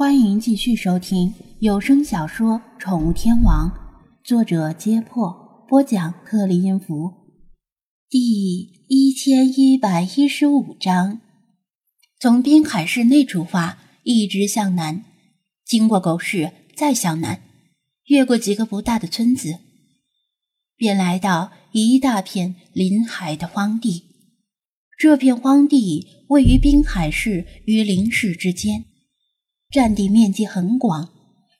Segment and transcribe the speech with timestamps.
[0.00, 3.68] 欢迎继续收听有声小说《宠物天王》，
[4.26, 7.12] 作者：揭破，播讲：克里音符，
[8.08, 11.20] 第一千一百一十五章。
[12.18, 15.04] 从滨海市内出发，一直向南，
[15.66, 17.42] 经过狗市，再向南，
[18.06, 19.58] 越过几个不大的村子，
[20.78, 24.04] 便来到一大片临海的荒地。
[24.98, 28.86] 这片荒地位于滨海市与林市之间。
[29.70, 31.10] 占地面积很广，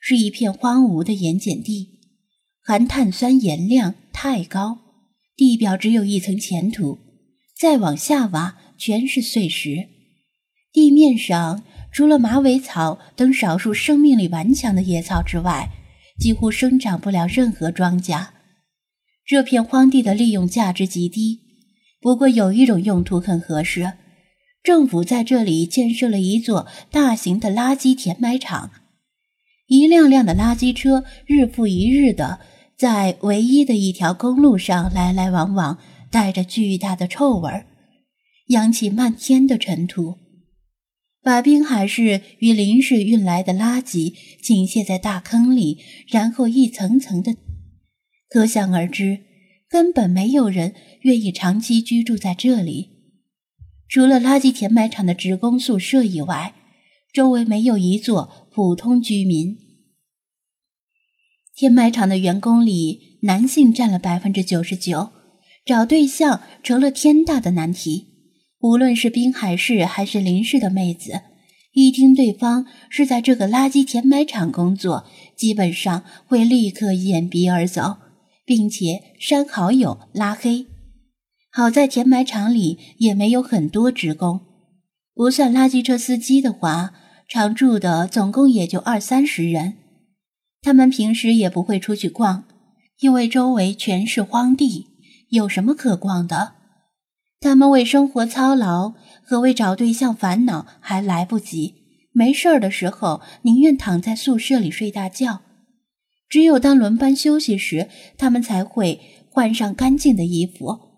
[0.01, 2.01] 是一片荒芜的盐碱地，
[2.61, 4.79] 含碳酸盐量太高，
[5.37, 6.99] 地表只有一层浅土，
[7.57, 9.87] 再往下挖全是碎石。
[10.73, 15.71] 地面上除了马尾草等少数生命力顽强的野草之外，
[16.19, 18.27] 几乎生长不了任何庄稼。
[19.25, 21.39] 这片荒地的利用价值极低，
[22.01, 23.93] 不过有一种用途很合适。
[24.63, 28.71] 政府在这里建设了一座大型的垃圾填埋场，
[29.67, 32.41] 一辆辆的垃圾车日复一日的
[32.77, 35.79] 在唯一的一条公路上来来往往，
[36.11, 37.67] 带着巨大的臭味儿，
[38.49, 40.19] 扬起漫天的尘土，
[41.23, 47.35] 把滨海市与林市运来的垃圾倾泻在大坑里，然后一层层的，
[48.29, 49.21] 可想而知，
[49.71, 53.00] 根本没有人愿意长期居住在这里。
[53.91, 56.55] 除了垃圾填埋场的职工宿舍以外，
[57.13, 59.59] 周围没有一座普通居民。
[61.57, 65.11] 填埋场的员工里，男性占了百分之九十九，
[65.67, 68.07] 找对象成了天大的难题。
[68.61, 71.23] 无论是滨海市还是林市的妹子，
[71.73, 75.05] 一听对方是在这个垃圾填埋场工作，
[75.37, 77.97] 基本上会立刻掩鼻而走，
[78.45, 80.67] 并且删好友、拉黑。
[81.53, 84.41] 好在填埋场里也没有很多职工，
[85.15, 86.93] 不算垃圾车司机的话，
[87.29, 89.75] 常住的总共也就二三十人。
[90.63, 92.45] 他们平时也不会出去逛，
[93.01, 94.87] 因为周围全是荒地，
[95.31, 96.53] 有什么可逛的？
[97.41, 98.93] 他们为生活操劳
[99.25, 101.75] 和为找对象烦恼还来不及，
[102.13, 105.41] 没事儿的时候宁愿躺在宿舍里睡大觉。
[106.29, 109.01] 只有当轮班休息时，他们才会
[109.31, 110.90] 换上干净的衣服。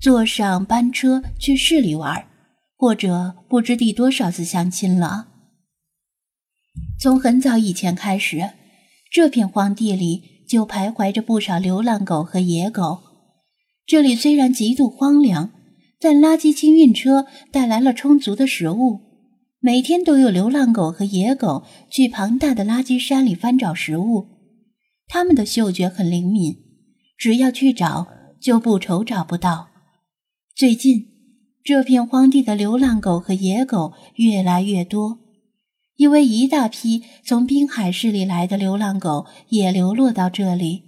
[0.00, 2.26] 坐上班车去市里玩，
[2.76, 5.28] 或者不知第多少次相亲了。
[7.00, 8.50] 从很早以前开始，
[9.10, 13.00] 这片荒地里就徘徊着不少流浪狗和野狗。
[13.86, 15.50] 这里虽然极度荒凉，
[15.98, 19.00] 但垃圾清运车带来了充足的食物，
[19.58, 24.26] 每天都有流浪狗和野狗去庞大的垃圾山里翻找食物。
[25.08, 26.54] 它们的嗅觉很灵敏，
[27.16, 28.06] 只要去找，
[28.40, 29.70] 就不愁找不到。
[30.58, 31.06] 最近，
[31.62, 35.20] 这片荒地的流浪狗和野狗越来越多，
[35.94, 40.82] 因为一大批从滨海市里来的流浪狗也流落到这里。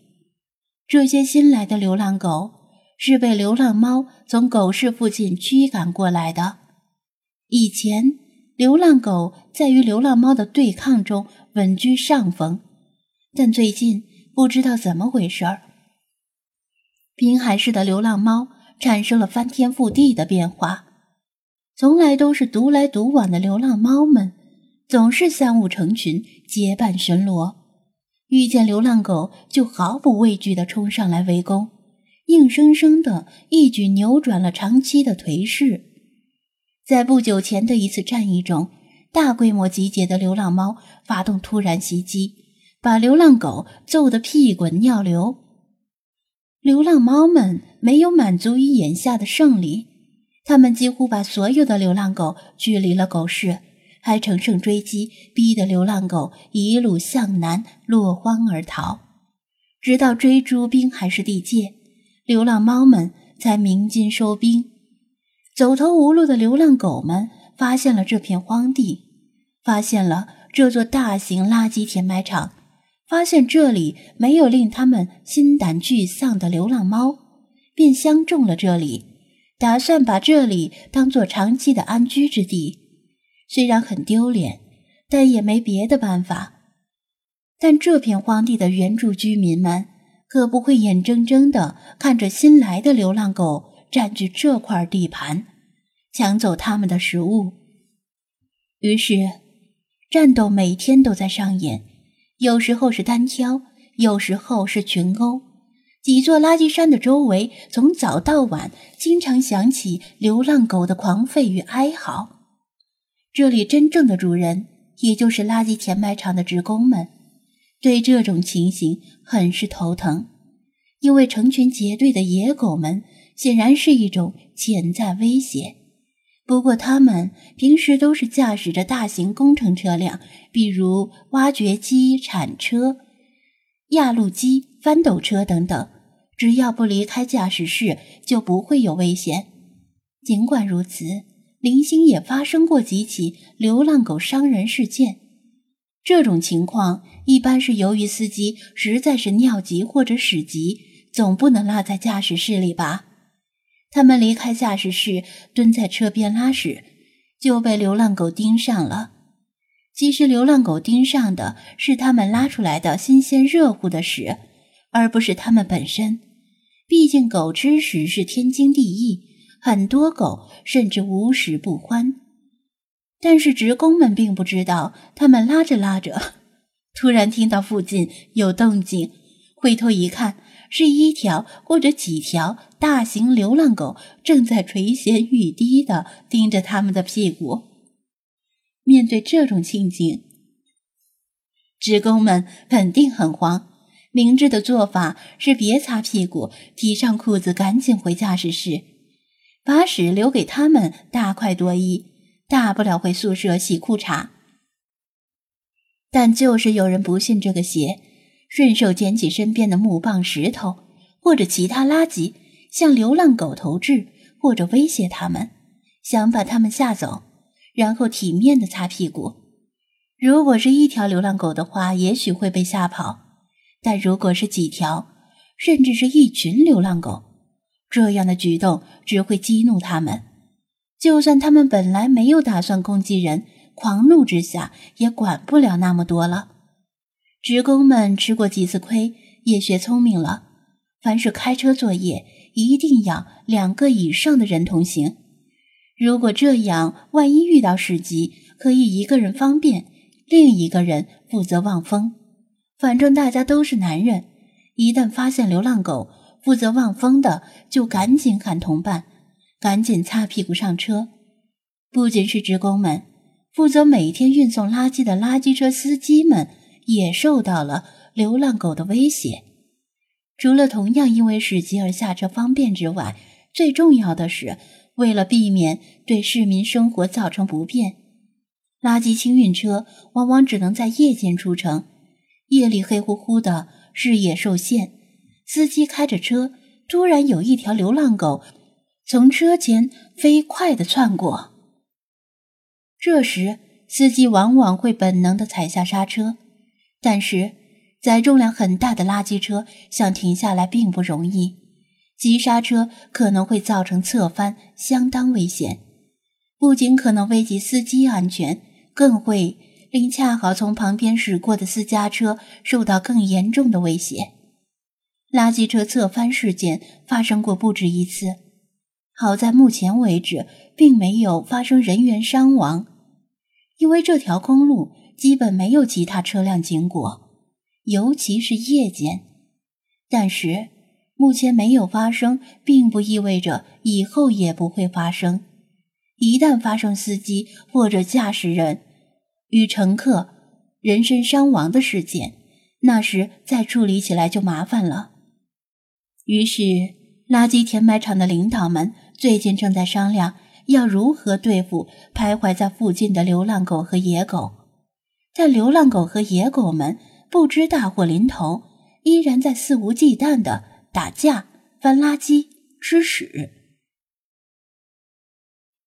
[0.89, 2.51] 这些新来的流浪狗
[2.99, 6.59] 是被流浪猫从狗市附近驱赶过来的。
[7.47, 8.19] 以前，
[8.57, 12.59] 流浪狗在与流浪猫的对抗中稳居上风，
[13.37, 14.03] 但最近
[14.35, 15.63] 不知道怎么回事儿，
[17.15, 18.49] 滨海市的流浪猫。
[18.81, 20.87] 产生了翻天覆地的变化。
[21.77, 24.33] 从来都是独来独往的流浪猫们，
[24.89, 27.55] 总是三五成群结伴巡逻，
[28.29, 31.69] 遇见流浪狗就毫不畏惧地冲上来围攻，
[32.27, 35.85] 硬生生的一举扭转了长期的颓势。
[36.87, 38.69] 在不久前的一次战役中，
[39.13, 40.77] 大规模集结的流浪猫
[41.07, 42.35] 发动突然袭击，
[42.83, 45.37] 把流浪狗揍得屁滚尿流。
[46.61, 49.87] 流浪猫们没有满足于眼下的胜利，
[50.45, 53.61] 他们几乎把所有的流浪狗驱离了狗市，
[54.03, 59.01] 还乘胜追击，逼得流浪狗一路向南落荒而逃，
[59.81, 61.75] 直到追逐滨海市地界，
[62.27, 64.67] 流浪猫们才鸣金收兵。
[65.57, 69.05] 走投无路的流浪狗们发现了这片荒地，
[69.65, 72.53] 发现了这座大型垃圾填埋场。
[73.11, 77.19] 发现这里没有令他们心胆俱丧的流浪猫，
[77.75, 79.05] 便相中了这里，
[79.59, 82.79] 打算把这里当做长期的安居之地。
[83.49, 84.61] 虽然很丢脸，
[85.09, 86.55] 但也没别的办法。
[87.59, 89.87] 但这片荒地的原住居民们
[90.29, 95.47] 可不会眼睁睁地看着新来的流浪狗占据这块地盘，
[96.13, 97.55] 抢走他们的食物。
[98.79, 99.17] 于是，
[100.09, 101.90] 战斗每天都在上演。
[102.41, 103.61] 有时候是单挑，
[103.97, 105.43] 有时候是群殴。
[106.03, 112.41] 几座垃圾山的周围，从早到晚，经常响起流浪狗的狂吠与哀嚎。
[113.35, 114.69] 这里真正的主人
[115.01, 117.09] 也就是垃圾填埋场的职工们，
[117.79, 120.27] 对这种情形很是头疼，
[121.01, 123.03] 因为成群结队的野狗们
[123.37, 125.77] 显然是一种潜在威胁。
[126.51, 130.19] 不过，他们平时都是驾驶着大型工程车辆，
[130.51, 132.97] 比如挖掘机、铲车、
[133.91, 135.89] 压路机、翻斗车等等，
[136.37, 139.47] 只要不离开驾驶室，就不会有危险。
[140.25, 141.05] 尽管如此，
[141.61, 145.21] 零星也发生过几起流浪狗伤人事件。
[146.03, 150.81] 这种情况一般是由于司机实在是尿急或者屎急，
[151.13, 153.05] 总不能落在驾驶室里吧？
[153.91, 156.85] 他们离开驾驶室，蹲在车边拉屎，
[157.41, 159.11] 就被流浪狗盯上了。
[159.93, 164.37] 其实，流浪狗盯上的是他们拉出来的新鲜热乎的屎，
[164.93, 166.21] 而不是他们本身。
[166.87, 169.21] 毕竟，狗吃屎是天经地义，
[169.61, 172.15] 很多狗甚至无屎不欢。
[173.21, 176.35] 但是，职工们并不知道，他们拉着拉着，
[176.95, 179.11] 突然听到附近有动静，
[179.57, 180.37] 回头一看。
[180.71, 187.65] 是一条或者几条大型流浪狗正在垂涎欲滴地盯着他们的屁股。
[188.85, 190.23] 面对这种情景，
[191.79, 193.69] 职工们肯定很慌。
[194.13, 198.83] 明智的做法是别擦屁股，提上裤子，赶紧回驾驶室，
[199.63, 202.07] 把屎留给他们大快朵颐。
[202.49, 204.31] 大不了回宿舍洗裤衩。
[206.11, 208.01] 但就是有人不信这个邪。
[208.51, 210.77] 顺手捡起身边的木棒、石头
[211.21, 212.35] 或者其他垃圾，
[212.73, 214.09] 向流浪狗投掷，
[214.41, 215.51] 或者威胁他们，
[216.03, 217.23] 想把他们吓走，
[217.75, 219.37] 然后体面的擦屁股。
[220.19, 223.21] 如果是一条流浪狗的话，也许会被吓跑；
[223.81, 225.07] 但如果是几条，
[225.57, 227.23] 甚至是一群流浪狗，
[227.89, 230.25] 这样的举动只会激怒他们。
[230.99, 233.45] 就算他们本来没有打算攻击人，
[233.75, 236.49] 狂怒之下也管不了那么多了。
[237.43, 239.15] 职工们吃过几次亏，
[239.45, 240.45] 也学聪明了。
[241.01, 245.17] 凡是开车作业，一定要两个以上的人同行。
[245.99, 249.87] 如果这样，万一遇到事急，可以一个人方便，
[250.27, 252.15] 另一个人负责望风。
[252.79, 254.25] 反正大家都是男人，
[254.75, 256.11] 一旦发现流浪狗，
[256.43, 259.05] 负责望风的就赶紧喊同伴，
[259.59, 261.09] 赶紧擦屁股上车。
[261.91, 263.03] 不仅是职工们，
[263.55, 266.49] 负责每天运送垃圾的垃圾车司机们。
[266.87, 267.85] 也受到了
[268.15, 269.45] 流浪狗的威胁。
[270.37, 273.17] 除了同样因为屎急而下车方便之外，
[273.53, 274.57] 最重要的是
[274.95, 277.97] 为了避免对市民生活造成不便，
[278.81, 281.85] 垃圾清运车往往只能在夜间出城。
[282.49, 284.93] 夜里黑乎乎的，视野受限，
[285.47, 286.53] 司机开着车，
[286.89, 288.43] 突然有一条流浪狗
[289.07, 291.51] 从车前飞快地窜过，
[292.99, 296.39] 这时司机往往会本能地踩下刹车。
[297.03, 297.53] 但是，
[298.03, 301.57] 载重量很大的垃圾车想停下来并不容易，
[302.19, 305.81] 急刹车可能会造成侧翻，相当危险。
[306.59, 308.61] 不仅可能危及司机安全，
[308.93, 309.57] 更会
[309.91, 314.33] 令恰好从旁边驶过的私家车受到更严重的威胁。
[315.33, 318.37] 垃圾车侧翻事件发生过不止一次，
[319.15, 320.47] 好在目前为止
[320.77, 322.87] 并没有发生人员伤亡，
[323.79, 324.93] 因为这条公路。
[325.21, 327.29] 基本没有其他车辆经过，
[327.85, 329.21] 尤其是夜间。
[330.09, 330.69] 但是
[331.15, 335.45] 目前没有发生，并不意味着以后也不会发生。
[336.17, 338.81] 一旦发生司机或者驾驶人
[339.51, 340.31] 与乘客
[340.81, 342.37] 人身伤亡的事件，
[342.81, 345.11] 那时再处理起来就麻烦了。
[346.25, 346.63] 于是，
[347.29, 350.37] 垃圾填埋场的领导们最近正在商量
[350.69, 354.60] 要如何对付徘徊在附近的流浪狗和野狗。
[355.33, 356.99] 在流浪狗和野狗们
[357.31, 358.63] 不知大祸临头，
[359.05, 361.47] 依然在肆无忌惮的打架、
[361.81, 362.49] 翻垃圾、
[362.81, 363.60] 吃屎。